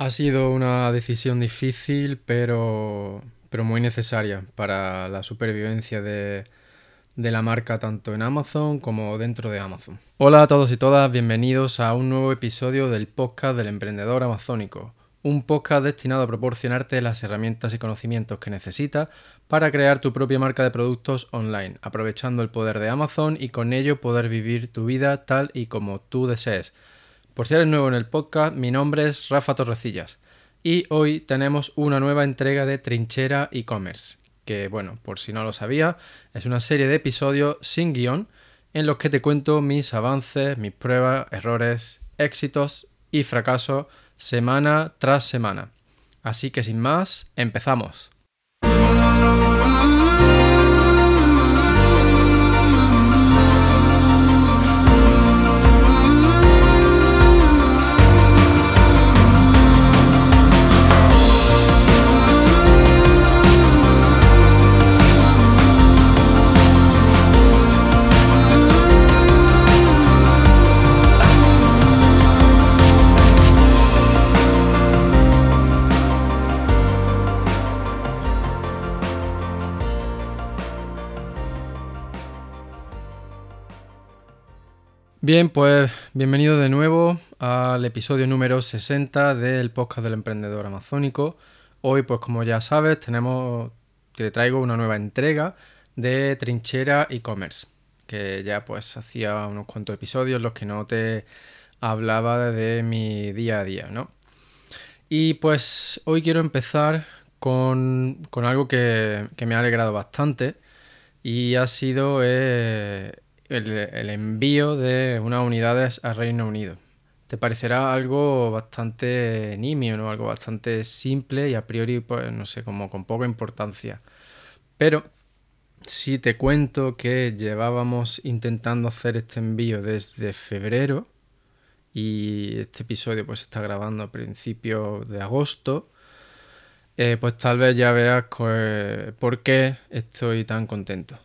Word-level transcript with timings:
Ha 0.00 0.10
sido 0.10 0.52
una 0.52 0.92
decisión 0.92 1.40
difícil, 1.40 2.18
pero, 2.18 3.20
pero 3.50 3.64
muy 3.64 3.80
necesaria 3.80 4.44
para 4.54 5.08
la 5.08 5.24
supervivencia 5.24 6.00
de, 6.00 6.44
de 7.16 7.30
la 7.32 7.42
marca 7.42 7.80
tanto 7.80 8.14
en 8.14 8.22
Amazon 8.22 8.78
como 8.78 9.18
dentro 9.18 9.50
de 9.50 9.58
Amazon. 9.58 9.98
Hola 10.18 10.42
a 10.42 10.46
todos 10.46 10.70
y 10.70 10.76
todas, 10.76 11.10
bienvenidos 11.10 11.80
a 11.80 11.94
un 11.94 12.10
nuevo 12.10 12.30
episodio 12.30 12.88
del 12.88 13.08
podcast 13.08 13.56
del 13.56 13.66
emprendedor 13.66 14.22
amazónico, 14.22 14.94
un 15.24 15.42
podcast 15.42 15.82
destinado 15.82 16.22
a 16.22 16.28
proporcionarte 16.28 17.02
las 17.02 17.20
herramientas 17.24 17.74
y 17.74 17.78
conocimientos 17.78 18.38
que 18.38 18.50
necesitas 18.50 19.08
para 19.48 19.72
crear 19.72 20.00
tu 20.00 20.12
propia 20.12 20.38
marca 20.38 20.62
de 20.62 20.70
productos 20.70 21.26
online, 21.32 21.76
aprovechando 21.82 22.44
el 22.44 22.50
poder 22.50 22.78
de 22.78 22.88
Amazon 22.88 23.36
y 23.40 23.48
con 23.48 23.72
ello 23.72 24.00
poder 24.00 24.28
vivir 24.28 24.72
tu 24.72 24.84
vida 24.84 25.24
tal 25.26 25.50
y 25.54 25.66
como 25.66 26.00
tú 26.00 26.28
desees. 26.28 26.72
Por 27.38 27.46
si 27.46 27.54
eres 27.54 27.68
nuevo 27.68 27.86
en 27.86 27.94
el 27.94 28.06
podcast, 28.06 28.56
mi 28.56 28.72
nombre 28.72 29.08
es 29.08 29.28
Rafa 29.28 29.54
Torrecillas 29.54 30.18
y 30.64 30.86
hoy 30.88 31.20
tenemos 31.20 31.72
una 31.76 32.00
nueva 32.00 32.24
entrega 32.24 32.66
de 32.66 32.78
Trinchera 32.78 33.48
e-commerce, 33.52 34.16
que 34.44 34.66
bueno, 34.66 34.98
por 35.04 35.20
si 35.20 35.32
no 35.32 35.44
lo 35.44 35.52
sabía, 35.52 35.98
es 36.34 36.46
una 36.46 36.58
serie 36.58 36.88
de 36.88 36.96
episodios 36.96 37.56
sin 37.60 37.92
guion 37.92 38.26
en 38.74 38.86
los 38.86 38.96
que 38.96 39.08
te 39.08 39.22
cuento 39.22 39.62
mis 39.62 39.94
avances, 39.94 40.58
mis 40.58 40.72
pruebas, 40.72 41.28
errores, 41.30 42.00
éxitos 42.18 42.88
y 43.12 43.22
fracasos 43.22 43.86
semana 44.16 44.94
tras 44.98 45.22
semana. 45.22 45.70
Así 46.24 46.50
que 46.50 46.64
sin 46.64 46.80
más, 46.80 47.30
empezamos. 47.36 48.10
Bien, 85.28 85.50
pues 85.50 85.92
bienvenido 86.14 86.58
de 86.58 86.70
nuevo 86.70 87.20
al 87.38 87.84
episodio 87.84 88.26
número 88.26 88.62
60 88.62 89.34
del 89.34 89.70
podcast 89.70 90.02
del 90.02 90.14
emprendedor 90.14 90.64
amazónico. 90.64 91.36
Hoy, 91.82 92.00
pues 92.00 92.20
como 92.20 92.44
ya 92.44 92.62
sabes, 92.62 92.98
tenemos, 92.98 93.70
te 94.16 94.30
traigo 94.30 94.58
una 94.58 94.78
nueva 94.78 94.96
entrega 94.96 95.54
de 95.96 96.34
Trinchera 96.36 97.08
e-commerce, 97.10 97.66
que 98.06 98.42
ya 98.42 98.64
pues 98.64 98.96
hacía 98.96 99.46
unos 99.48 99.66
cuantos 99.66 99.92
episodios 99.92 100.40
los 100.40 100.54
que 100.54 100.64
no 100.64 100.86
te 100.86 101.26
hablaba 101.78 102.50
de 102.50 102.82
mi 102.82 103.30
día 103.34 103.60
a 103.60 103.64
día, 103.64 103.88
¿no? 103.90 104.10
Y 105.10 105.34
pues 105.34 106.00
hoy 106.04 106.22
quiero 106.22 106.40
empezar 106.40 107.04
con, 107.38 108.26
algo 108.32 108.66
que, 108.66 109.28
me 109.46 109.54
ha 109.54 109.58
alegrado 109.58 109.92
bastante 109.92 110.54
y 111.22 111.56
ha 111.56 111.66
sido... 111.66 112.20
Eh, 112.24 113.12
el, 113.48 114.10
envío 114.10 114.76
de 114.76 115.20
unas 115.22 115.46
unidades 115.46 116.00
a 116.04 116.12
Reino 116.12 116.46
Unido. 116.46 116.76
Te 117.28 117.36
parecerá 117.36 117.92
algo 117.92 118.50
bastante 118.50 119.56
nimio, 119.58 119.96
¿no? 119.96 120.10
Algo 120.10 120.26
bastante 120.26 120.84
simple 120.84 121.50
y 121.50 121.54
a 121.54 121.66
priori, 121.66 122.00
pues, 122.00 122.32
no 122.32 122.46
sé, 122.46 122.64
como 122.64 122.90
con 122.90 123.04
poca 123.04 123.26
importancia. 123.26 124.00
Pero 124.78 125.04
si 125.86 126.18
te 126.18 126.36
cuento 126.36 126.96
que 126.96 127.34
llevábamos 127.38 128.20
intentando 128.24 128.88
hacer 128.88 129.16
este 129.16 129.40
envío 129.40 129.82
desde 129.82 130.32
febrero 130.32 131.06
y 131.94 132.58
este 132.60 132.82
episodio 132.82 133.26
pues 133.26 133.40
se 133.40 133.44
está 133.44 133.60
grabando 133.60 134.04
a 134.04 134.12
principios 134.12 135.08
de 135.08 135.22
agosto, 135.22 135.90
eh, 136.96 137.16
pues 137.20 137.38
tal 137.38 137.58
vez 137.58 137.76
ya 137.76 137.92
veas 137.92 138.24
pues, 138.36 139.12
por 139.14 139.42
qué 139.42 139.78
estoy 139.90 140.44
tan 140.44 140.66
contento. 140.66 141.18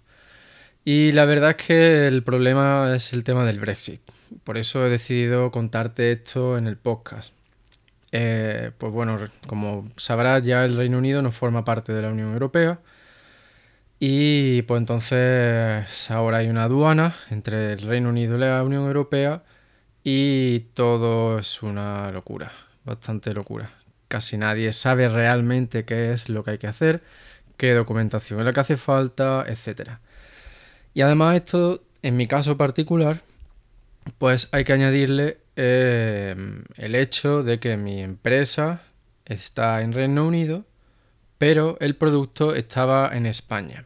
Y 0.86 1.14
la 1.14 1.26
verdad 1.26 1.52
es 1.52 1.66
que 1.66 2.08
el 2.08 2.24
problema 2.24 2.94
es 2.96 3.14
el 3.14 3.24
tema 3.24 3.46
del 3.46 3.60
Brexit. 3.60 4.02
Por 4.44 4.58
eso 4.58 4.86
he 4.86 4.90
decidido 4.90 5.52
contarte 5.52 6.12
esto 6.12 6.58
en 6.58 6.68
el 6.68 6.78
podcast. 6.78 7.34
Eh, 8.12 8.72
pues 8.78 8.94
bueno, 8.94 9.18
como 9.48 9.90
sabrás, 9.98 10.44
ya 10.44 10.66
el 10.66 10.78
Reino 10.78 10.98
Unido 10.98 11.22
no 11.22 11.32
forma 11.32 11.64
parte 11.66 11.94
de 11.94 12.02
la 12.02 12.10
Unión 12.10 12.34
Europea. 12.34 12.80
Y 14.00 14.64
pues 14.64 14.80
entonces 14.80 16.12
ahora 16.12 16.40
hay 16.40 16.50
una 16.50 16.66
aduana 16.66 17.16
entre 17.30 17.74
el 17.74 17.82
Reino 17.82 18.10
Unido 18.10 18.36
y 18.36 18.40
la 18.40 18.62
Unión 18.64 18.86
Europea 18.86 19.44
y 20.04 20.62
todo 20.74 21.40
es 21.40 21.64
una 21.64 22.12
locura, 22.12 22.52
bastante 22.84 23.34
locura. 23.34 23.70
Casi 24.10 24.38
nadie 24.38 24.74
sabe 24.74 25.08
realmente 25.10 25.86
qué 25.86 26.12
es 26.14 26.30
lo 26.30 26.44
que 26.44 26.52
hay 26.52 26.58
que 26.58 26.68
hacer, 26.68 27.02
qué 27.58 27.74
documentación 27.74 28.40
es 28.40 28.46
la 28.46 28.54
que 28.54 28.60
hace 28.60 28.78
falta, 28.78 29.46
etcétera. 29.48 30.02
Y 30.94 31.02
además 31.02 31.38
esto, 31.38 31.84
en 32.02 32.18
mi 32.18 32.28
caso 32.28 32.58
particular, 32.58 33.22
pues 34.18 34.50
hay 34.52 34.64
que 34.64 34.74
añadirle 34.74 35.38
eh, 35.56 36.36
el 36.78 36.96
hecho 36.96 37.44
de 37.44 37.60
que 37.60 37.78
mi 37.78 38.02
empresa 38.02 38.82
está 39.26 39.82
en 39.82 39.94
Reino 39.94 40.28
Unido, 40.28 40.66
pero 41.38 41.78
el 41.80 41.96
producto 41.96 42.54
estaba 42.56 43.16
en 43.16 43.26
España. 43.26 43.86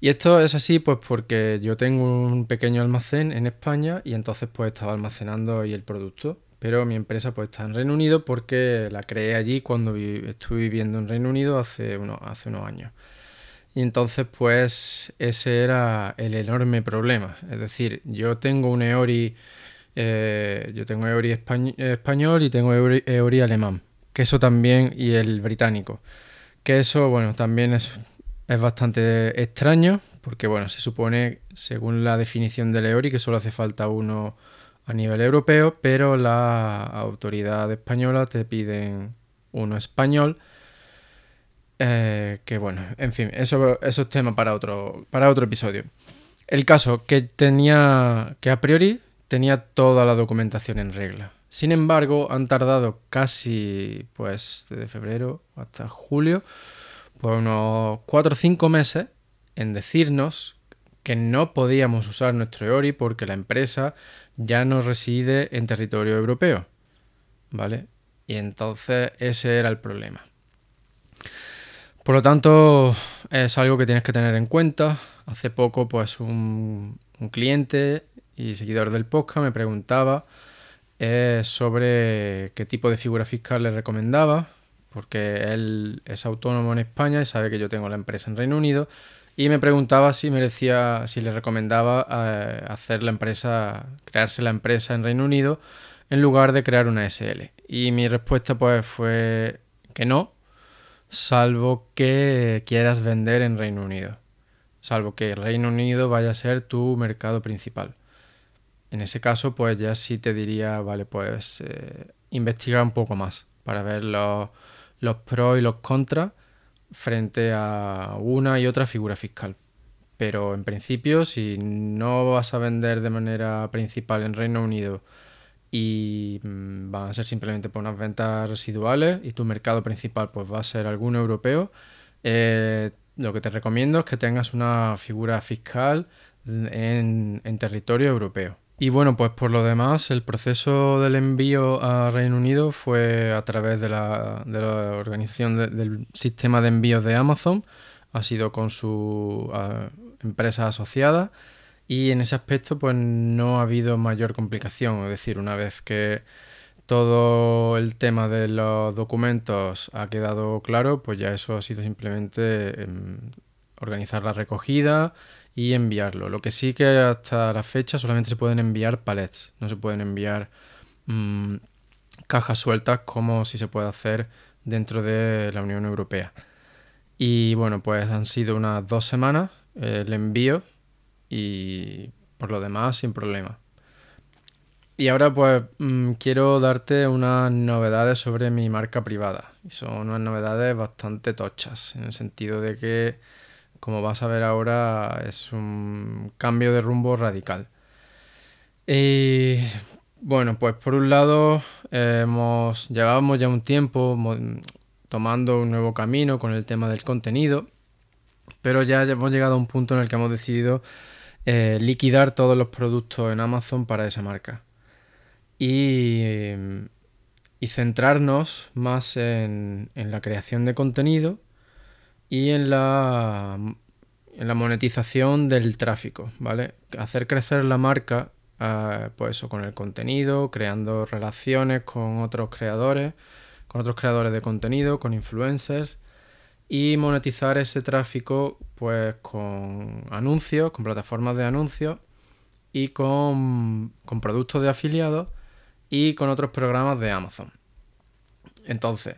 Y 0.00 0.08
esto 0.08 0.40
es 0.40 0.54
así 0.54 0.78
pues 0.78 0.98
porque 1.06 1.58
yo 1.62 1.76
tengo 1.76 2.04
un 2.04 2.46
pequeño 2.46 2.82
almacén 2.82 3.32
en 3.32 3.46
España 3.46 4.02
y 4.04 4.14
entonces 4.14 4.48
pues 4.52 4.68
estaba 4.68 4.92
almacenando 4.92 5.60
ahí 5.60 5.72
el 5.72 5.82
producto. 5.82 6.38
Pero 6.58 6.86
mi 6.86 6.94
empresa 6.94 7.34
pues 7.34 7.50
está 7.50 7.64
en 7.64 7.74
Reino 7.74 7.92
Unido 7.94 8.24
porque 8.24 8.88
la 8.90 9.02
creé 9.02 9.34
allí 9.34 9.60
cuando 9.60 9.94
estuve 9.94 10.60
viviendo 10.60 10.98
en 10.98 11.08
Reino 11.08 11.28
Unido 11.28 11.58
hace, 11.58 11.98
hace 12.22 12.48
unos 12.48 12.66
años. 12.66 12.92
Y 13.76 13.82
entonces, 13.82 14.26
pues, 14.26 15.12
ese 15.18 15.62
era 15.62 16.14
el 16.16 16.32
enorme 16.32 16.80
problema. 16.80 17.36
Es 17.50 17.60
decir, 17.60 18.00
yo 18.04 18.38
tengo 18.38 18.70
un 18.70 18.80
EORI, 18.80 19.36
eh, 19.94 20.72
yo 20.74 20.86
tengo 20.86 21.06
EORI 21.06 21.32
español 21.76 22.42
y 22.42 22.48
tengo 22.48 22.72
EORI, 22.72 23.40
alemán. 23.42 23.82
Que 24.14 24.22
eso 24.22 24.38
también, 24.38 24.94
y 24.96 25.12
el 25.12 25.42
británico. 25.42 26.00
Que 26.62 26.80
eso, 26.80 27.10
bueno, 27.10 27.34
también 27.34 27.74
es, 27.74 27.92
es 28.48 28.58
bastante 28.58 29.42
extraño, 29.42 30.00
porque, 30.22 30.46
bueno, 30.46 30.70
se 30.70 30.80
supone, 30.80 31.40
según 31.52 32.02
la 32.02 32.16
definición 32.16 32.72
del 32.72 32.86
EORI, 32.86 33.10
que 33.10 33.18
solo 33.18 33.36
hace 33.36 33.50
falta 33.50 33.88
uno 33.88 34.38
a 34.86 34.94
nivel 34.94 35.20
europeo, 35.20 35.76
pero 35.82 36.16
la 36.16 36.82
autoridad 36.82 37.70
española 37.70 38.24
te 38.24 38.46
piden 38.46 39.14
uno 39.52 39.76
español 39.76 40.38
eh, 41.78 42.40
que 42.44 42.58
bueno, 42.58 42.82
en 42.96 43.12
fin, 43.12 43.30
eso, 43.32 43.80
eso 43.82 44.02
es 44.02 44.08
tema 44.08 44.34
para 44.34 44.54
otro, 44.54 45.06
para 45.10 45.28
otro 45.28 45.44
episodio. 45.44 45.84
El 46.46 46.64
caso 46.64 47.04
que 47.04 47.22
tenía, 47.22 48.36
que 48.40 48.50
a 48.50 48.60
priori 48.60 49.00
tenía 49.28 49.64
toda 49.64 50.04
la 50.04 50.14
documentación 50.14 50.78
en 50.78 50.92
regla. 50.92 51.32
Sin 51.48 51.72
embargo, 51.72 52.30
han 52.30 52.48
tardado 52.48 53.00
casi, 53.10 54.06
pues, 54.14 54.66
desde 54.68 54.88
febrero 54.88 55.42
hasta 55.56 55.88
julio, 55.88 56.42
pues 57.18 57.38
unos 57.38 58.00
4 58.06 58.32
o 58.32 58.36
5 58.36 58.68
meses 58.68 59.06
en 59.54 59.72
decirnos 59.72 60.56
que 61.02 61.16
no 61.16 61.54
podíamos 61.54 62.06
usar 62.08 62.34
nuestro 62.34 62.66
EORI 62.66 62.92
porque 62.92 63.26
la 63.26 63.34
empresa 63.34 63.94
ya 64.36 64.64
no 64.64 64.82
reside 64.82 65.56
en 65.56 65.66
territorio 65.66 66.16
europeo. 66.16 66.66
¿Vale? 67.50 67.86
Y 68.26 68.34
entonces 68.36 69.12
ese 69.18 69.58
era 69.58 69.68
el 69.68 69.78
problema. 69.78 70.26
Por 72.06 72.14
lo 72.14 72.22
tanto, 72.22 72.94
es 73.32 73.58
algo 73.58 73.76
que 73.76 73.84
tienes 73.84 74.04
que 74.04 74.12
tener 74.12 74.36
en 74.36 74.46
cuenta. 74.46 74.96
Hace 75.26 75.50
poco, 75.50 75.88
pues 75.88 76.20
un, 76.20 77.00
cliente 77.32 78.04
y 78.36 78.54
seguidor 78.54 78.90
del 78.90 79.06
podcast 79.06 79.38
me 79.38 79.50
preguntaba 79.50 80.24
eh, 81.00 81.40
sobre 81.42 82.52
qué 82.54 82.64
tipo 82.64 82.90
de 82.90 82.96
figura 82.96 83.24
fiscal 83.24 83.64
le 83.64 83.72
recomendaba, 83.72 84.50
porque 84.90 85.52
él 85.52 86.02
es 86.04 86.24
autónomo 86.26 86.72
en 86.72 86.78
España 86.78 87.20
y 87.20 87.24
sabe 87.24 87.50
que 87.50 87.58
yo 87.58 87.68
tengo 87.68 87.88
la 87.88 87.96
empresa 87.96 88.30
en 88.30 88.36
Reino 88.36 88.56
Unido, 88.56 88.88
y 89.34 89.48
me 89.48 89.58
preguntaba 89.58 90.12
si 90.12 90.30
merecía, 90.30 91.08
si 91.08 91.20
le 91.20 91.32
recomendaba 91.32 92.06
eh, 92.08 92.64
hacer 92.68 93.02
la 93.02 93.10
empresa, 93.10 93.86
crearse 94.04 94.42
la 94.42 94.50
empresa 94.50 94.94
en 94.94 95.02
Reino 95.02 95.24
Unido 95.24 95.60
en 96.08 96.22
lugar 96.22 96.52
de 96.52 96.62
crear 96.62 96.86
una 96.86 97.04
SL. 97.10 97.50
Y 97.66 97.90
mi 97.90 98.06
respuesta 98.06 98.54
pues 98.56 98.86
fue 98.86 99.58
que 99.92 100.06
no, 100.06 100.35
salvo 101.08 101.88
que 101.94 102.64
quieras 102.66 103.00
vender 103.00 103.42
en 103.42 103.58
Reino 103.58 103.82
Unido, 103.82 104.18
salvo 104.80 105.14
que 105.14 105.34
Reino 105.34 105.68
Unido 105.68 106.08
vaya 106.08 106.30
a 106.30 106.34
ser 106.34 106.62
tu 106.62 106.96
mercado 106.96 107.42
principal. 107.42 107.94
En 108.90 109.02
ese 109.02 109.20
caso, 109.20 109.54
pues 109.54 109.78
ya 109.78 109.94
sí 109.94 110.18
te 110.18 110.32
diría, 110.32 110.80
vale, 110.80 111.04
pues 111.04 111.60
eh, 111.60 112.12
investigar 112.30 112.82
un 112.82 112.92
poco 112.92 113.16
más 113.16 113.46
para 113.64 113.82
ver 113.82 114.04
los, 114.04 114.48
los 115.00 115.16
pros 115.16 115.58
y 115.58 115.60
los 115.60 115.76
contras 115.76 116.32
frente 116.92 117.52
a 117.52 118.16
una 118.18 118.60
y 118.60 118.66
otra 118.66 118.86
figura 118.86 119.16
fiscal. 119.16 119.56
Pero 120.16 120.54
en 120.54 120.64
principio, 120.64 121.24
si 121.24 121.58
no 121.58 122.30
vas 122.32 122.54
a 122.54 122.58
vender 122.58 123.00
de 123.00 123.10
manera 123.10 123.68
principal 123.70 124.22
en 124.22 124.34
Reino 124.34 124.62
Unido 124.62 125.02
y 125.76 126.40
mm, 126.42 126.90
van 126.90 127.10
a 127.10 127.12
ser 127.12 127.26
simplemente 127.26 127.68
por 127.68 127.80
unas 127.80 127.98
ventas 127.98 128.48
residuales 128.48 129.20
y 129.22 129.32
tu 129.32 129.44
mercado 129.44 129.82
principal 129.82 130.30
pues 130.30 130.50
va 130.50 130.60
a 130.60 130.62
ser 130.62 130.86
algún 130.86 131.16
europeo, 131.16 131.70
eh, 132.22 132.92
lo 133.16 133.34
que 133.34 133.42
te 133.42 133.50
recomiendo 133.50 133.98
es 133.98 134.04
que 134.06 134.16
tengas 134.16 134.54
una 134.54 134.96
figura 134.98 135.38
fiscal 135.42 136.06
en, 136.46 137.58
territorio 137.58 138.08
europeo. 138.08 138.56
Y 138.78 138.88
bueno, 138.88 139.18
pues 139.18 139.30
por 139.30 139.50
lo 139.50 139.64
demás, 139.64 140.10
el 140.10 140.22
proceso 140.22 141.00
del 141.02 141.14
envío 141.14 141.82
a 141.82 142.10
Reino 142.10 142.36
Unido 142.36 142.72
fue 142.72 143.32
a 143.34 143.42
través 143.42 143.78
de 143.78 143.88
la, 143.90 144.44
organización 144.98 145.56
del 145.56 146.06
sistema 146.14 146.62
de 146.62 146.68
envíos 146.68 147.04
de 147.04 147.16
Amazon, 147.16 147.64
ha 148.12 148.22
sido 148.22 148.50
con 148.50 148.70
su 148.70 149.50
empresa 150.22 150.68
asociada 150.68 151.32
y 151.88 152.10
en 152.10 152.20
ese 152.20 152.34
aspecto 152.34 152.78
pues 152.78 152.96
no 152.96 153.58
ha 153.58 153.62
habido 153.62 153.96
mayor 153.96 154.34
complicación, 154.34 155.04
es 155.04 155.10
decir, 155.10 155.38
una 155.38 155.56
vez 155.56 155.82
que 155.82 156.22
todo 156.86 157.76
el 157.78 157.96
tema 157.96 158.28
de 158.28 158.48
los 158.48 158.94
documentos 158.94 159.90
ha 159.92 160.08
quedado 160.08 160.60
claro, 160.62 161.02
pues 161.02 161.18
ya 161.18 161.32
eso 161.34 161.56
ha 161.56 161.62
sido 161.62 161.82
simplemente 161.82 162.82
em, 162.82 163.32
organizar 163.80 164.22
la 164.24 164.32
recogida 164.32 165.14
y 165.54 165.72
enviarlo. 165.74 166.28
Lo 166.28 166.40
que 166.40 166.50
sí 166.50 166.74
que 166.74 166.86
hasta 166.86 167.52
la 167.52 167.62
fecha 167.62 167.98
solamente 167.98 168.30
se 168.30 168.36
pueden 168.36 168.58
enviar 168.58 169.02
palets, 169.02 169.52
no 169.60 169.68
se 169.68 169.76
pueden 169.76 170.00
enviar 170.00 170.50
mm, 171.06 171.56
cajas 172.28 172.58
sueltas 172.58 173.00
como 173.00 173.44
si 173.44 173.58
se 173.58 173.68
puede 173.68 173.88
hacer 173.88 174.28
dentro 174.64 175.02
de 175.02 175.52
la 175.52 175.62
Unión 175.62 175.84
Europea. 175.86 176.32
Y 177.18 177.54
bueno, 177.54 177.82
pues 177.82 178.08
han 178.10 178.26
sido 178.26 178.56
unas 178.56 178.86
dos 178.86 179.06
semanas 179.06 179.50
el 179.74 180.12
envío 180.12 180.62
y 181.28 182.10
por 182.38 182.50
lo 182.50 182.60
demás 182.60 182.96
sin 182.96 183.12
problema. 183.12 183.58
Y 184.98 185.08
ahora 185.08 185.32
pues 185.32 185.62
mm, 185.78 186.12
quiero 186.12 186.58
darte 186.60 187.06
unas 187.06 187.50
novedades 187.52 188.18
sobre 188.18 188.50
mi 188.50 188.70
marca 188.70 189.04
privada. 189.04 189.52
Y 189.64 189.70
son 189.70 190.08
unas 190.08 190.20
novedades 190.20 190.74
bastante 190.76 191.34
tochas, 191.34 191.94
en 191.96 192.04
el 192.04 192.12
sentido 192.12 192.60
de 192.60 192.76
que, 192.78 193.18
como 193.80 194.00
vas 194.00 194.22
a 194.22 194.26
ver 194.26 194.42
ahora, 194.42 195.22
es 195.26 195.52
un 195.52 196.32
cambio 196.38 196.72
de 196.72 196.80
rumbo 196.80 197.16
radical. 197.16 197.68
Y 198.86 199.58
bueno, 200.20 200.58
pues 200.58 200.74
por 200.76 200.94
un 200.94 201.10
lado, 201.10 201.62
hemos, 201.90 202.88
llevábamos 202.88 203.38
ya 203.38 203.48
un 203.48 203.60
tiempo 203.60 204.16
tomando 205.08 205.60
un 205.60 205.70
nuevo 205.70 205.92
camino 205.94 206.38
con 206.38 206.52
el 206.54 206.64
tema 206.64 206.88
del 206.88 207.04
contenido, 207.04 207.66
pero 208.62 208.82
ya 208.82 209.02
hemos 209.02 209.30
llegado 209.30 209.54
a 209.54 209.56
un 209.56 209.66
punto 209.66 209.94
en 209.94 210.00
el 210.00 210.08
que 210.08 210.16
hemos 210.16 210.30
decidido 210.30 210.82
eh, 211.46 211.78
liquidar 211.80 212.32
todos 212.32 212.56
los 212.56 212.68
productos 212.68 213.32
en 213.32 213.38
Amazon 213.38 213.86
para 213.86 214.06
esa 214.06 214.20
marca 214.20 214.62
y, 215.58 216.52
centrarnos 217.68 218.68
más 218.74 219.16
en, 219.16 219.90
la 219.94 220.20
creación 220.20 220.64
de 220.64 220.74
contenido 220.74 221.38
y 222.28 222.50
en 222.50 222.70
la, 222.70 223.58
en 224.36 224.48
la 224.48 224.54
monetización 224.54 225.48
del 225.48 225.76
tráfico, 225.76 226.30
¿vale? 226.38 226.74
Hacer 226.98 227.26
crecer 227.26 227.64
la 227.64 227.78
marca, 227.78 228.32
ah, 228.60 229.10
pues 229.16 229.40
con 229.42 229.64
el 229.64 229.74
contenido, 229.74 230.50
creando 230.50 231.06
relaciones 231.06 231.82
con 231.82 232.18
otros 232.22 232.50
creadores, 232.50 233.14
con 233.68 233.80
otros 233.80 233.96
creadores 233.96 234.32
de 234.32 234.40
contenido, 234.40 235.00
con 235.00 235.12
influencers 235.14 235.98
y 236.68 236.96
monetizar 236.96 237.58
ese 237.58 237.82
tráfico 237.82 238.58
pues 238.74 239.14
con 239.22 240.04
anuncios, 240.10 240.72
con 240.72 240.84
plataformas 240.84 241.36
de 241.36 241.44
anuncios 241.44 241.98
y 242.72 242.88
con, 242.88 243.92
con 244.04 244.20
productos 244.20 244.62
de 244.62 244.68
afiliados 244.68 245.28
y 245.88 246.14
con 246.14 246.28
otros 246.28 246.50
programas 246.50 247.00
de 247.00 247.10
Amazon. 247.10 247.52
Entonces, 248.66 249.16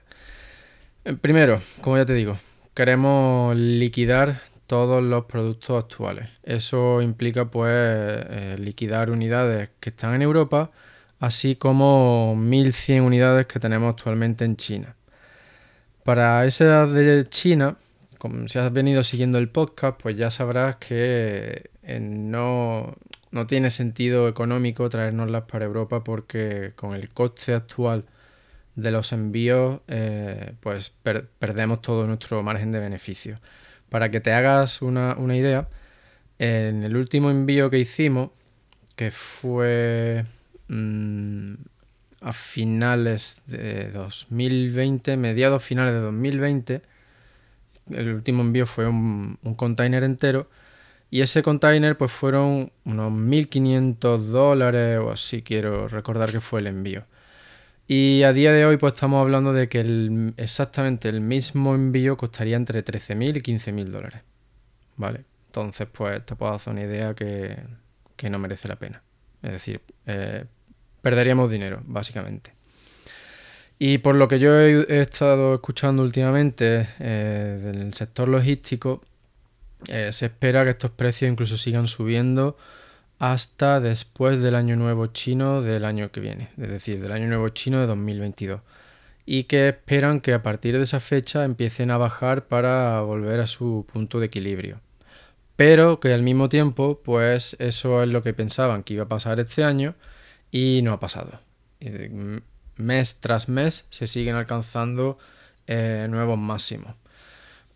eh, 1.04 1.14
primero, 1.14 1.60
como 1.80 1.96
ya 1.96 2.04
te 2.04 2.14
digo, 2.14 2.38
queremos 2.74 3.56
liquidar 3.56 4.42
todos 4.66 5.02
los 5.02 5.24
productos 5.24 5.82
actuales. 5.82 6.28
Eso 6.42 7.00
implica 7.00 7.50
pues 7.50 7.72
eh, 7.72 8.56
liquidar 8.58 9.10
unidades 9.10 9.70
que 9.80 9.90
están 9.90 10.14
en 10.14 10.22
Europa, 10.22 10.70
así 11.18 11.56
como 11.56 12.36
1100 12.36 13.02
unidades 13.02 13.46
que 13.46 13.58
tenemos 13.58 13.90
actualmente 13.90 14.44
en 14.44 14.56
China. 14.56 14.97
Para 16.08 16.46
esa 16.46 16.86
de 16.86 17.28
China, 17.28 17.76
como 18.16 18.48
si 18.48 18.58
has 18.58 18.72
venido 18.72 19.02
siguiendo 19.02 19.36
el 19.36 19.50
podcast, 19.50 20.00
pues 20.00 20.16
ya 20.16 20.30
sabrás 20.30 20.76
que 20.76 21.68
eh, 21.82 22.00
no, 22.00 22.96
no 23.30 23.46
tiene 23.46 23.68
sentido 23.68 24.26
económico 24.26 24.88
traernoslas 24.88 25.42
para 25.42 25.66
Europa 25.66 26.02
porque 26.04 26.72
con 26.76 26.94
el 26.94 27.10
coste 27.10 27.52
actual 27.52 28.06
de 28.74 28.90
los 28.90 29.12
envíos, 29.12 29.82
eh, 29.86 30.54
pues 30.60 30.94
perdemos 31.38 31.82
todo 31.82 32.06
nuestro 32.06 32.42
margen 32.42 32.72
de 32.72 32.80
beneficio. 32.80 33.38
Para 33.90 34.10
que 34.10 34.20
te 34.22 34.32
hagas 34.32 34.80
una, 34.80 35.14
idea, 35.36 35.68
en 36.38 36.84
el 36.84 36.96
último 36.96 37.30
envío 37.30 37.68
que 37.68 37.80
hicimos, 37.80 38.30
que 38.96 39.10
fue 39.10 40.24
mm, 40.68 41.52
a 42.20 42.32
finales 42.32 43.40
de 43.46 43.90
2020, 43.90 45.16
mediados 45.16 45.62
finales 45.62 45.94
de 45.94 46.00
2020, 46.00 46.82
el 47.90 48.14
último 48.14 48.42
envío 48.42 48.66
fue 48.66 48.86
un, 48.86 49.38
un 49.42 49.54
container 49.54 50.02
entero, 50.02 50.48
y 51.10 51.22
ese 51.22 51.42
container 51.42 51.96
pues 51.96 52.12
fueron 52.12 52.70
unos 52.84 53.12
1.500 53.12 54.18
dólares 54.18 54.98
o 54.98 55.10
así 55.10 55.42
quiero 55.42 55.88
recordar 55.88 56.30
que 56.30 56.40
fue 56.40 56.60
el 56.60 56.66
envío. 56.66 57.04
Y 57.86 58.22
a 58.24 58.32
día 58.34 58.52
de 58.52 58.66
hoy 58.66 58.76
pues 58.76 58.92
estamos 58.92 59.22
hablando 59.22 59.54
de 59.54 59.68
que 59.68 59.80
el, 59.80 60.34
exactamente 60.36 61.08
el 61.08 61.22
mismo 61.22 61.74
envío 61.74 62.18
costaría 62.18 62.56
entre 62.56 62.84
13.000 62.84 63.38
y 63.38 63.40
15.000 63.40 63.84
dólares. 63.86 64.22
¿Vale? 64.96 65.24
Entonces 65.46 65.88
pues 65.90 66.24
te 66.26 66.36
puedo 66.36 66.52
hacer 66.52 66.74
una 66.74 66.82
idea 66.82 67.14
que, 67.14 67.56
no 68.28 68.38
merece 68.38 68.68
la 68.68 68.76
pena. 68.76 69.02
Es 69.42 69.52
decir, 69.52 69.80
eh, 70.06 70.44
perderíamos 71.08 71.50
dinero, 71.50 71.80
básicamente. 71.86 72.52
Y 73.78 73.96
por 73.98 74.14
lo 74.14 74.28
que 74.28 74.38
yo 74.38 74.60
he, 74.60 75.00
estado 75.00 75.54
escuchando 75.54 76.02
últimamente 76.02 76.86
eh, 76.98 77.60
del 77.64 77.94
sector 77.94 78.28
logístico, 78.28 79.00
eh, 79.88 80.10
se 80.12 80.26
espera 80.26 80.64
que 80.64 80.70
estos 80.70 80.90
precios 80.90 81.30
incluso 81.30 81.56
sigan 81.56 81.88
subiendo 81.88 82.58
hasta 83.18 83.80
después 83.80 84.38
del 84.42 84.54
año 84.54 84.76
nuevo 84.76 85.06
chino 85.06 85.62
del 85.62 85.86
año 85.86 86.10
que 86.10 86.20
viene, 86.20 86.50
es 86.58 86.68
decir, 86.68 87.00
del 87.00 87.12
año 87.12 87.26
nuevo 87.26 87.48
chino 87.48 87.80
de 87.80 87.86
2022. 87.86 88.60
Y 89.24 89.44
que 89.44 89.68
esperan 89.70 90.20
que 90.20 90.34
a 90.34 90.42
partir 90.42 90.76
de 90.76 90.82
esa 90.82 91.00
fecha 91.00 91.46
empiecen 91.46 91.90
a 91.90 91.96
bajar 91.96 92.48
para 92.48 93.00
volver 93.00 93.40
a 93.40 93.46
su 93.46 93.86
punto 93.90 94.20
de 94.20 94.26
equilibrio. 94.26 94.82
Pero 95.56 96.00
que 96.00 96.12
al 96.12 96.22
mismo 96.22 96.50
tiempo, 96.50 97.00
pues 97.02 97.56
eso 97.60 98.02
es 98.02 98.10
lo 98.10 98.22
que 98.22 98.34
pensaban 98.34 98.82
que 98.82 98.92
iba 98.92 99.04
a 99.04 99.08
pasar 99.08 99.40
este 99.40 99.64
año 99.64 99.94
y 100.50 100.80
no 100.82 100.92
ha 100.92 101.00
pasado. 101.00 101.40
Mes 102.76 103.20
tras 103.20 103.48
mes 103.48 103.84
se 103.90 104.06
siguen 104.06 104.36
alcanzando 104.36 105.18
eh, 105.66 106.06
nuevos 106.08 106.38
máximos. 106.38 106.94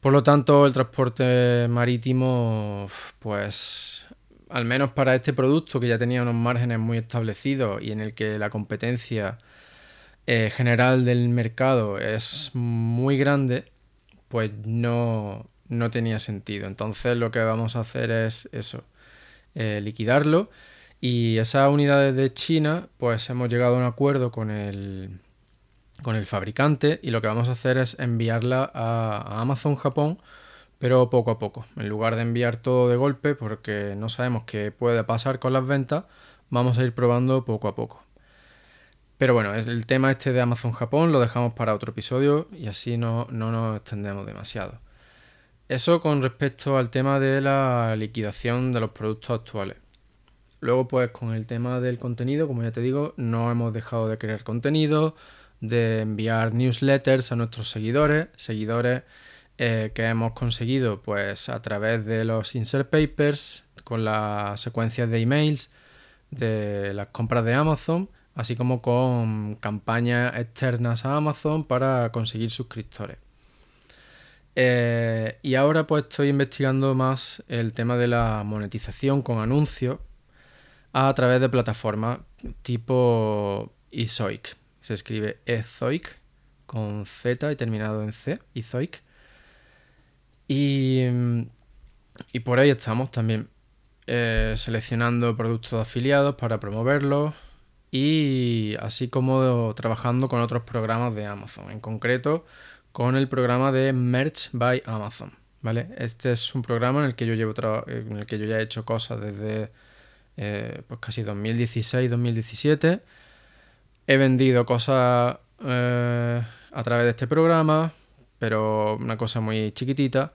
Por 0.01 0.13
lo 0.13 0.23
tanto, 0.23 0.67
el 0.67 0.73
transporte 0.73 1.69
marítimo, 1.69 2.89
pues 3.21 4.07
al 4.49 4.65
menos 4.65 4.91
para 4.91 5.15
este 5.15 5.33
producto 5.33 5.81
que 5.81 5.89
ya 5.89 5.99
tenía 5.99 6.23
unos 6.23 6.35
márgenes 6.35 6.79
muy 6.79 6.99
establecidos 6.99 7.83
y 7.83 7.93
en 7.93 8.01
el 8.01 8.15
que 8.15 8.39
la 8.39 8.51
competencia 8.51 9.39
eh, 10.27 10.51
general 10.51 11.05
del 11.05 11.29
mercado 11.31 11.99
es 11.99 12.51
muy 12.55 13.17
grande, 13.17 13.65
pues 14.29 14.51
no, 14.65 15.49
tenía 15.91 16.19
sentido. 16.19 16.67
Entonces 16.67 17.17
lo 17.17 17.31
que 17.31 17.41
vamos 17.41 17.77
a 17.77 17.81
hacer 17.81 18.11
es 18.11 18.49
eso, 18.53 18.85
eh, 19.55 19.81
liquidarlo 19.83 20.51
y 21.03 21.39
esas 21.39 21.69
unidades 21.69 22.15
de 22.15 22.33
China, 22.33 22.89
pues 22.97 23.29
hemos 23.29 23.49
llegado 23.49 23.75
a 23.75 23.79
un 23.79 23.85
acuerdo 23.85 24.31
con 24.31 24.53
el, 24.53 25.19
con 26.01 26.15
el 26.15 26.27
fabricante 26.27 27.01
y 27.03 27.11
lo 27.11 27.21
que 27.21 27.27
vamos 27.27 27.49
a 27.49 27.53
hacer 27.53 27.77
es 27.77 27.99
enviarla 27.99 28.71
a, 28.73 29.41
Amazon 29.41 29.75
Japón, 29.75 30.23
pero 30.79 31.11
poco 31.11 31.33
a 31.33 31.41
poco. 31.41 31.67
En 31.77 31.89
lugar 31.89 32.15
de 32.15 32.23
enviar 32.23 32.57
todo 32.57 32.89
de 32.89 32.95
golpe, 32.95 33.35
porque 33.35 33.95
no 33.97 34.09
sabemos 34.09 34.45
qué 34.45 34.71
puede 34.71 35.03
pasar 35.03 35.41
con 35.41 35.53
las 35.53 35.67
ventas, 35.67 36.05
vamos 36.51 36.79
a 36.79 36.85
ir 36.85 36.95
probando 36.95 37.45
poco 37.45 37.67
a 37.67 37.75
poco. 37.75 38.05
Pero 39.19 39.35
bueno, 39.35 39.55
el 39.55 39.87
tema 39.87 40.13
este 40.13 40.33
de 40.33 40.41
Amazon 40.41 40.71
Japón 40.71 41.11
lo 41.11 41.19
dejamos 41.19 41.55
para 41.55 41.75
otro 41.75 41.91
episodio 41.91 42.47
y 42.53 42.69
así 42.69 42.97
no, 42.97 43.27
no 43.29 43.51
nos 43.51 43.77
extendemos 43.79 44.25
demasiado. 44.25 44.79
Eso 45.69 46.01
con 46.01 46.23
respecto 46.23 46.79
al 46.79 46.91
tema 46.91 47.19
de 47.19 47.41
la 47.41 47.97
liquidación 47.97 48.71
de 48.71 48.79
los 48.79 48.91
productos 48.91 49.41
actuales. 49.41 49.82
Luego, 50.63 50.87
pues 50.87 51.11
con 51.11 51.35
el 51.35 51.47
tema 51.47 51.81
del 51.81 51.99
contenido, 51.99 52.47
como 52.47 52.63
ya 52.63 52.71
te 52.71 52.81
digo, 52.81 53.15
no 53.17 53.51
hemos 53.51 53.73
dejado 53.73 54.07
de 54.09 54.17
crear 54.17 54.45
contenido, 54.45 55.17
de 55.61 56.03
enviar 56.03 56.55
newsletters 56.55 57.33
a 57.33 57.37
nuestros 57.37 57.69
seguidores, 57.69 58.29
seguidores 58.37 59.03
eh, 59.59 59.91
que 59.93 60.05
hemos 60.05 60.35
conseguido 60.35 61.03
pues 61.03 61.49
a 61.49 61.61
través 61.63 62.07
de 62.07 62.25
los 62.25 62.55
insert 62.55 62.89
papers, 62.91 63.65
con 63.83 64.05
las 64.05 64.61
secuencias 64.61 65.11
de 65.11 65.23
emails, 65.23 65.69
de 66.31 66.95
las 66.95 67.09
compras 67.09 67.45
de 67.45 67.55
Amazon, 67.55 68.09
así 68.37 68.55
como 68.55 68.83
con 68.83 69.57
campañas 69.57 70.39
externas 70.39 71.05
a 71.05 71.17
Amazon 71.17 71.65
para 71.65 72.13
conseguir 72.13 72.53
suscriptores. 72.53 73.19
Eh, 74.55 75.39
y 75.43 75.57
ahora 75.57 75.89
pues 75.89 76.05
estoy 76.05 76.29
investigando 76.29 76.95
más 76.95 77.43
el 77.49 77.73
tema 77.73 77.97
de 77.97 78.07
la 78.07 78.45
monetización 78.45 79.23
con 79.23 79.41
anuncios 79.41 79.99
a 80.93 81.13
través 81.15 81.41
de 81.41 81.49
plataformas 81.49 82.21
tipo 82.63 83.73
Ezoic. 83.91 84.57
Se 84.81 84.95
escribe 84.95 85.39
Ezoic 85.47 86.19
con 86.67 87.07
Z 87.07 87.53
y 87.53 87.57
terminado 87.57 88.03
en 88.03 88.13
C, 88.13 88.41
Ezoic. 88.55 89.03
Y, 90.49 91.05
y 92.33 92.41
por 92.41 92.59
ahí 92.59 92.71
estamos 92.71 93.11
también 93.11 93.49
eh, 94.07 94.55
seleccionando 94.57 95.37
productos 95.37 95.75
afiliados 95.75 96.35
para 96.35 96.61
promoverlos 96.61 97.35
y 97.91 98.75
así 98.81 99.09
como 99.09 99.73
trabajando 99.77 100.29
con 100.29 100.41
otros 100.41 100.65
programas 100.65 101.15
de 101.15 101.27
Amazon. 101.27 101.71
En 101.71 101.81
concreto, 101.81 102.45
con 102.91 103.17
el 103.17 103.29
programa 103.29 103.73
de 103.73 103.93
Merch 103.93 104.51
by 104.53 104.83
Amazon. 104.87 105.33
¿vale? 105.63 105.89
Este 105.97 106.33
es 106.33 106.55
un 106.55 106.63
programa 106.63 107.01
en 107.01 107.07
el 107.07 107.15
que 107.15 107.27
yo 107.27 107.35
llevo 107.35 107.55
en 107.87 108.19
el 108.19 108.27
que 108.27 108.39
yo 108.39 108.45
ya 108.47 108.59
he 108.59 108.63
hecho 108.63 108.85
cosas 108.85 109.21
desde 109.21 109.71
eh, 110.43 110.83
pues 110.89 110.99
casi 110.99 111.23
2016-2017. 111.23 113.01
He 114.09 114.17
vendido 114.17 114.67
cosas 114.67 115.39
eh, 115.65 116.43
a 116.73 116.83
través 116.83 117.05
de 117.05 117.11
este 117.11 117.29
programa, 117.29 117.93
pero 118.39 118.97
una 118.97 119.17
cosa 119.17 119.41
muy 119.41 119.71
chiquitita. 119.71 120.33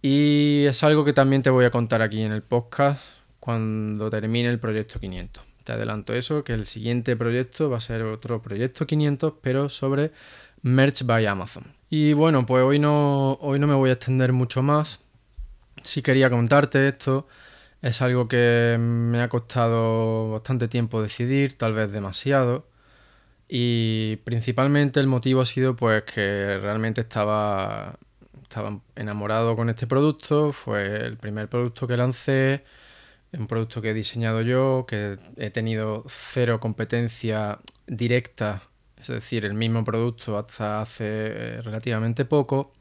Y 0.00 0.64
es 0.66 0.82
algo 0.84 1.04
que 1.04 1.12
también 1.12 1.42
te 1.42 1.50
voy 1.50 1.64
a 1.64 1.70
contar 1.70 2.02
aquí 2.02 2.22
en 2.22 2.30
el 2.30 2.42
podcast 2.42 3.02
cuando 3.40 4.08
termine 4.10 4.48
el 4.48 4.60
proyecto 4.60 5.00
500. 5.00 5.42
Te 5.64 5.72
adelanto 5.72 6.14
eso, 6.14 6.44
que 6.44 6.54
el 6.54 6.64
siguiente 6.64 7.16
proyecto 7.16 7.68
va 7.68 7.78
a 7.78 7.80
ser 7.80 8.02
otro 8.02 8.40
proyecto 8.40 8.86
500, 8.86 9.34
pero 9.42 9.68
sobre 9.68 10.12
Merch 10.62 11.04
by 11.04 11.26
Amazon. 11.26 11.64
Y 11.90 12.12
bueno, 12.12 12.46
pues 12.46 12.62
hoy 12.62 12.78
no, 12.78 13.32
hoy 13.40 13.58
no 13.58 13.66
me 13.66 13.74
voy 13.74 13.90
a 13.90 13.94
extender 13.94 14.32
mucho 14.32 14.62
más. 14.62 15.00
Si 15.82 16.00
quería 16.00 16.30
contarte 16.30 16.88
esto. 16.88 17.26
Es 17.82 18.02
algo 18.02 18.28
que 18.28 18.76
me 18.78 19.22
ha 19.22 19.28
costado 19.28 20.32
bastante 20.32 20.68
tiempo 20.68 21.02
decidir, 21.02 21.56
tal 21.56 21.72
vez 21.72 21.90
demasiado. 21.92 22.66
Y 23.48 24.16
principalmente 24.24 25.00
el 25.00 25.06
motivo 25.06 25.40
ha 25.42 25.46
sido 25.46 25.76
pues 25.76 26.04
que 26.04 26.58
realmente 26.58 27.00
estaba, 27.02 27.98
estaba 28.42 28.80
enamorado 28.96 29.56
con 29.56 29.70
este 29.70 29.86
producto. 29.86 30.52
Fue 30.52 31.06
el 31.06 31.16
primer 31.16 31.48
producto 31.48 31.86
que 31.86 31.96
lancé, 31.96 32.64
un 33.32 33.46
producto 33.46 33.82
que 33.82 33.90
he 33.90 33.94
diseñado 33.94 34.42
yo, 34.42 34.86
que 34.88 35.18
he 35.36 35.50
tenido 35.50 36.04
cero 36.08 36.60
competencia 36.60 37.60
directa 37.86 38.62
es 39.00 39.06
decir, 39.08 39.44
el 39.44 39.54
mismo 39.54 39.82
producto 39.84 40.36
hasta 40.36 40.82
hace 40.82 41.04
eh, 41.06 41.62
relativamente 41.62 42.24
poco, 42.26 42.72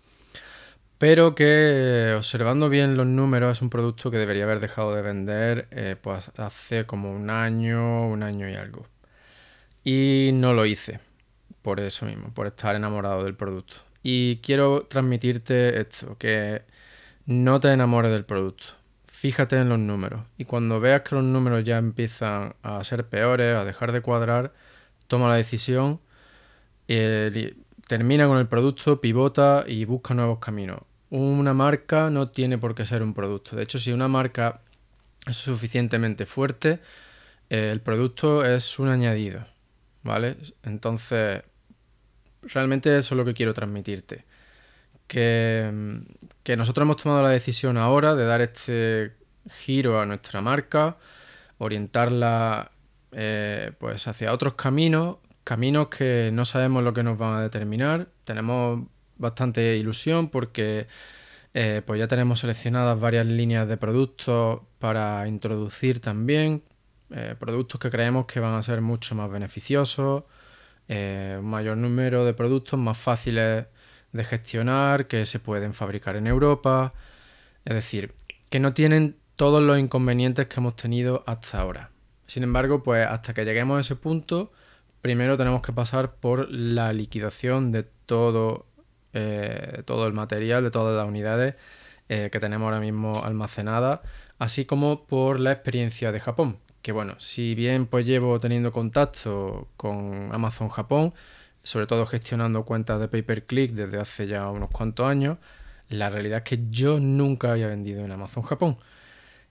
pero 1.00 1.34
que 1.34 2.14
observando 2.18 2.70
bien 2.70 2.98
los 2.98 3.08
números 3.08 3.58
es 3.58 3.62
un 3.62 3.70
producto 3.70 4.12
que 4.12 4.18
debería 4.18 4.44
haber 4.44 4.60
dejado 4.60 4.94
de 4.94 5.02
vender 5.02 5.68
eh, 5.72 5.96
pues 6.02 6.30
hace 6.38 6.86
como 6.86 7.12
un 7.12 7.30
año, 7.30 8.08
un 8.08 8.22
año 8.22 8.50
y 8.50 8.54
algo. 8.54 8.86
Y 9.84 10.32
no 10.34 10.54
lo 10.54 10.66
hice, 10.66 11.00
por 11.62 11.80
eso 11.80 12.06
mismo, 12.06 12.34
por 12.34 12.48
estar 12.48 12.76
enamorado 12.76 13.24
del 13.24 13.36
producto. 13.36 13.78
Y 14.04 14.38
quiero 14.38 14.84
transmitirte 14.84 15.80
esto, 15.82 16.18
que 16.18 16.64
no 17.26 17.60
te 17.62 17.72
enamores 17.72 18.12
del 18.12 18.26
producto. 18.26 18.66
Fíjate 19.08 19.58
en 19.58 19.70
los 19.70 19.80
números. 19.80 20.24
Y 20.38 20.46
cuando 20.46 20.80
veas 20.82 21.04
que 21.04 21.16
los 21.16 21.24
números 21.24 21.64
ya 21.64 21.78
empiezan 21.78 22.56
a 22.64 22.84
ser 22.84 23.08
peores, 23.08 23.56
a 23.56 23.66
dejar 23.66 23.92
de 23.94 24.02
cuadrar, 24.02 24.54
toma 25.08 25.30
la 25.30 25.36
decisión 25.36 26.02
termina 27.90 28.28
con 28.28 28.38
el 28.38 28.48
producto, 28.48 29.02
pivota 29.02 29.66
y 29.68 29.86
busca 29.86 30.14
nuevos 30.14 30.40
caminos. 30.40 30.80
Una 31.10 31.54
marca 31.54 32.10
no 32.10 32.30
tiene 32.30 32.58
por 32.58 32.76
qué 32.76 32.86
ser 32.86 33.02
un 33.02 33.14
producto. 33.14 33.56
De 33.56 33.64
hecho, 33.64 33.80
si 33.80 33.92
una 33.92 34.08
marca 34.08 34.62
es 35.26 35.38
suficientemente 35.38 36.26
fuerte, 36.26 36.80
eh, 37.50 37.70
el 37.72 37.82
producto 37.82 38.46
es 38.46 38.78
un 38.80 38.90
añadido. 38.90 39.46
¿Vale? 40.04 40.38
Entonces, 40.64 41.44
realmente 42.42 42.98
eso 42.98 43.16
es 43.16 43.18
lo 43.18 43.26
que 43.26 43.34
quiero 43.34 43.54
transmitirte. 43.54 44.26
Que, 45.08 46.02
que 46.44 46.56
nosotros 46.56 46.84
hemos 46.86 46.98
tomado 46.98 47.24
la 47.24 47.30
decisión 47.30 47.78
ahora 47.78 48.16
de 48.16 48.26
dar 48.26 48.42
este 48.42 49.14
giro 49.50 50.00
a 50.00 50.06
nuestra 50.06 50.42
marca, 50.42 50.98
orientarla 51.58 52.72
eh, 53.12 53.72
pues 53.80 54.08
hacia 54.08 54.32
otros 54.32 54.54
caminos, 54.54 55.18
caminos 55.44 55.90
que 55.90 56.30
no 56.32 56.46
sabemos 56.46 56.84
lo 56.84 56.94
que 56.94 57.04
nos 57.04 57.18
van 57.18 57.34
a 57.34 57.42
determinar. 57.42 58.08
Tenemos 58.24 58.86
bastante 59.20 59.78
ilusión 59.78 60.30
porque 60.30 60.88
eh, 61.54 61.82
pues 61.86 62.00
ya 62.00 62.08
tenemos 62.08 62.40
seleccionadas 62.40 63.00
varias 63.00 63.26
líneas 63.26 63.68
de 63.68 63.78
productos 63.78 64.62
para 64.80 65.28
introducir 65.28 66.00
también. 66.00 66.64
Eh, 67.12 67.36
productos 67.40 67.80
que 67.80 67.90
creemos 67.90 68.26
que 68.26 68.40
van 68.40 68.54
a 68.54 68.62
ser 68.62 68.82
mucho 68.82 69.16
más 69.16 69.32
beneficiosos, 69.32 70.24
eh, 70.88 71.38
un 71.40 71.46
mayor 71.50 71.78
número 71.78 72.24
de 72.26 72.34
productos 72.34 72.80
más 72.80 72.98
fáciles 72.98 73.66
de 74.12 74.24
gestionar, 74.24 75.08
que 75.08 75.26
se 75.26 75.40
pueden 75.40 75.74
fabricar 75.74 76.16
en 76.16 76.28
Europa. 76.28 76.94
Es 77.66 77.76
decir, 77.76 78.14
que 78.50 78.60
no 78.60 78.74
tienen 78.74 79.18
todos 79.36 79.62
los 79.64 79.80
inconvenientes 79.80 80.48
que 80.48 80.60
hemos 80.60 80.76
tenido 80.76 81.24
hasta 81.28 81.62
ahora. 81.62 81.92
Sin 82.28 82.44
embargo, 82.44 82.84
pues 82.84 83.08
hasta 83.08 83.34
que 83.34 83.46
lleguemos 83.46 83.78
a 83.78 83.82
ese 83.82 83.96
punto, 83.96 84.52
primero 85.02 85.38
tenemos 85.38 85.62
que 85.62 85.74
pasar 85.74 86.16
por 86.16 86.52
la 86.52 86.94
liquidación 86.94 87.72
de 87.72 87.84
todo, 88.06 88.68
eh, 89.14 89.84
todo 89.86 90.08
el 90.08 90.14
material, 90.14 90.64
de 90.64 90.72
todas 90.72 90.96
las 90.96 91.08
unidades 91.08 91.56
eh, 92.10 92.30
que 92.32 92.40
tenemos 92.40 92.66
ahora 92.66 92.80
mismo 92.80 93.24
almacenadas, 93.24 94.02
así 94.40 94.66
como 94.66 95.06
por 95.06 95.40
la 95.40 95.52
experiencia 95.52 96.12
de 96.12 96.20
Japón. 96.20 96.58
Que 96.82 96.92
bueno, 96.92 97.16
si 97.20 97.56
bien 97.56 97.86
pues 97.86 98.06
llevo 98.06 98.40
teniendo 98.40 98.72
contacto 98.72 99.68
con 99.78 100.30
Amazon 100.32 100.70
Japón, 100.70 101.14
sobre 101.64 101.88
todo 101.88 102.06
gestionando 102.06 102.64
cuentas 102.66 103.00
de 103.00 103.08
pay 103.08 103.22
per 103.22 103.46
click 103.46 103.72
desde 103.74 104.00
hace 104.00 104.28
ya 104.28 104.50
unos 104.50 104.70
cuantos 104.72 105.06
años, 105.06 105.38
la 105.90 106.10
realidad 106.10 106.40
es 106.40 106.44
que 106.44 106.60
yo 106.70 107.00
nunca 107.00 107.52
había 107.52 107.68
vendido 107.68 108.04
en 108.06 108.12
Amazon 108.12 108.44
Japón. 108.44 108.78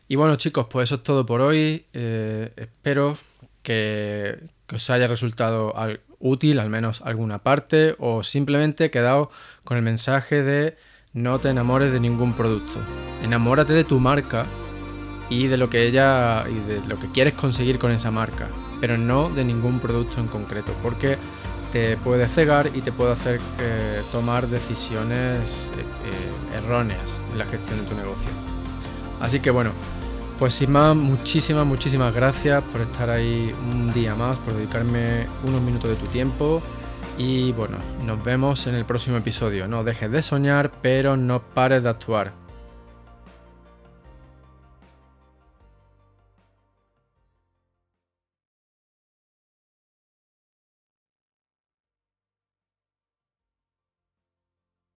Y 0.07 0.15
bueno 0.15 0.35
chicos, 0.35 0.67
pues 0.69 0.89
eso 0.89 0.95
es 0.95 1.03
todo 1.03 1.25
por 1.25 1.41
hoy. 1.41 1.85
Eh, 1.93 2.51
espero 2.55 3.17
que, 3.63 4.39
que, 4.67 4.75
os 4.75 4.89
haya 4.89 5.07
resultado 5.07 5.73
útil, 6.19 6.59
al 6.59 6.69
menos 6.69 7.01
alguna 7.01 7.39
parte, 7.39 7.95
o 7.99 8.23
simplemente 8.23 8.91
quedado 8.91 9.31
con 9.63 9.77
el 9.77 9.83
mensaje 9.83 10.43
de 10.43 10.77
no 11.13 11.39
te 11.39 11.49
enamores 11.49 11.91
de 11.91 11.99
ningún 11.99 12.33
producto. 12.33 12.79
Enamórate 13.23 13.73
de 13.73 13.83
tu 13.83 13.99
marca 13.99 14.45
y 15.29 15.47
de 15.47 15.57
lo 15.57 15.69
que 15.69 15.87
ella 15.87 16.45
y 16.47 16.59
de 16.67 16.81
lo 16.87 16.99
que 16.99 17.11
quieres 17.11 17.33
conseguir 17.33 17.79
con 17.79 17.91
esa 17.91 18.11
marca, 18.11 18.47
pero 18.81 18.97
no 18.97 19.29
de 19.29 19.43
ningún 19.43 19.79
producto 19.79 20.19
en 20.19 20.27
concreto, 20.27 20.73
porque 20.83 21.17
te 21.75 21.97
puede 21.97 22.29
cegar 22.29 22.71
y 22.73 22.79
te 22.79 22.93
puede 22.93 23.11
hacer 23.11 23.41
eh, 23.59 24.01
tomar 24.13 24.47
decisiones 24.47 25.69
eh, 25.75 26.57
erróneas 26.57 27.03
en 27.33 27.37
la 27.37 27.43
gestión 27.43 27.77
de 27.79 27.83
tu 27.83 27.93
negocio. 27.93 28.29
Así 29.19 29.41
que 29.41 29.51
bueno, 29.51 29.71
Pues 30.39 30.53
sin 30.53 30.71
más, 30.71 30.95
muchísimas, 30.95 31.65
muchísimas 31.65 32.15
gracias 32.15 32.63
por 32.71 32.79
estar 32.79 33.09
ahí 33.09 33.53
un 33.73 33.91
día 33.93 34.15
más, 34.15 34.39
por 34.39 34.53
dedicarme 34.53 35.27
unos 35.45 35.61
minutos 35.63 35.89
de 35.89 35.97
tu 35.97 36.05
tiempo. 36.05 36.61
Y 37.17 37.51
bueno, 37.51 37.77
nos 38.01 38.23
vemos 38.23 38.67
en 38.67 38.75
el 38.75 38.85
próximo 38.85 39.17
episodio. 39.17 39.67
No 39.67 39.83
dejes 39.83 40.09
de 40.09 40.23
soñar, 40.23 40.71
pero 40.81 41.17
no 41.17 41.41
pares 41.41 41.83
de 41.83 41.89
actuar. 41.89 42.44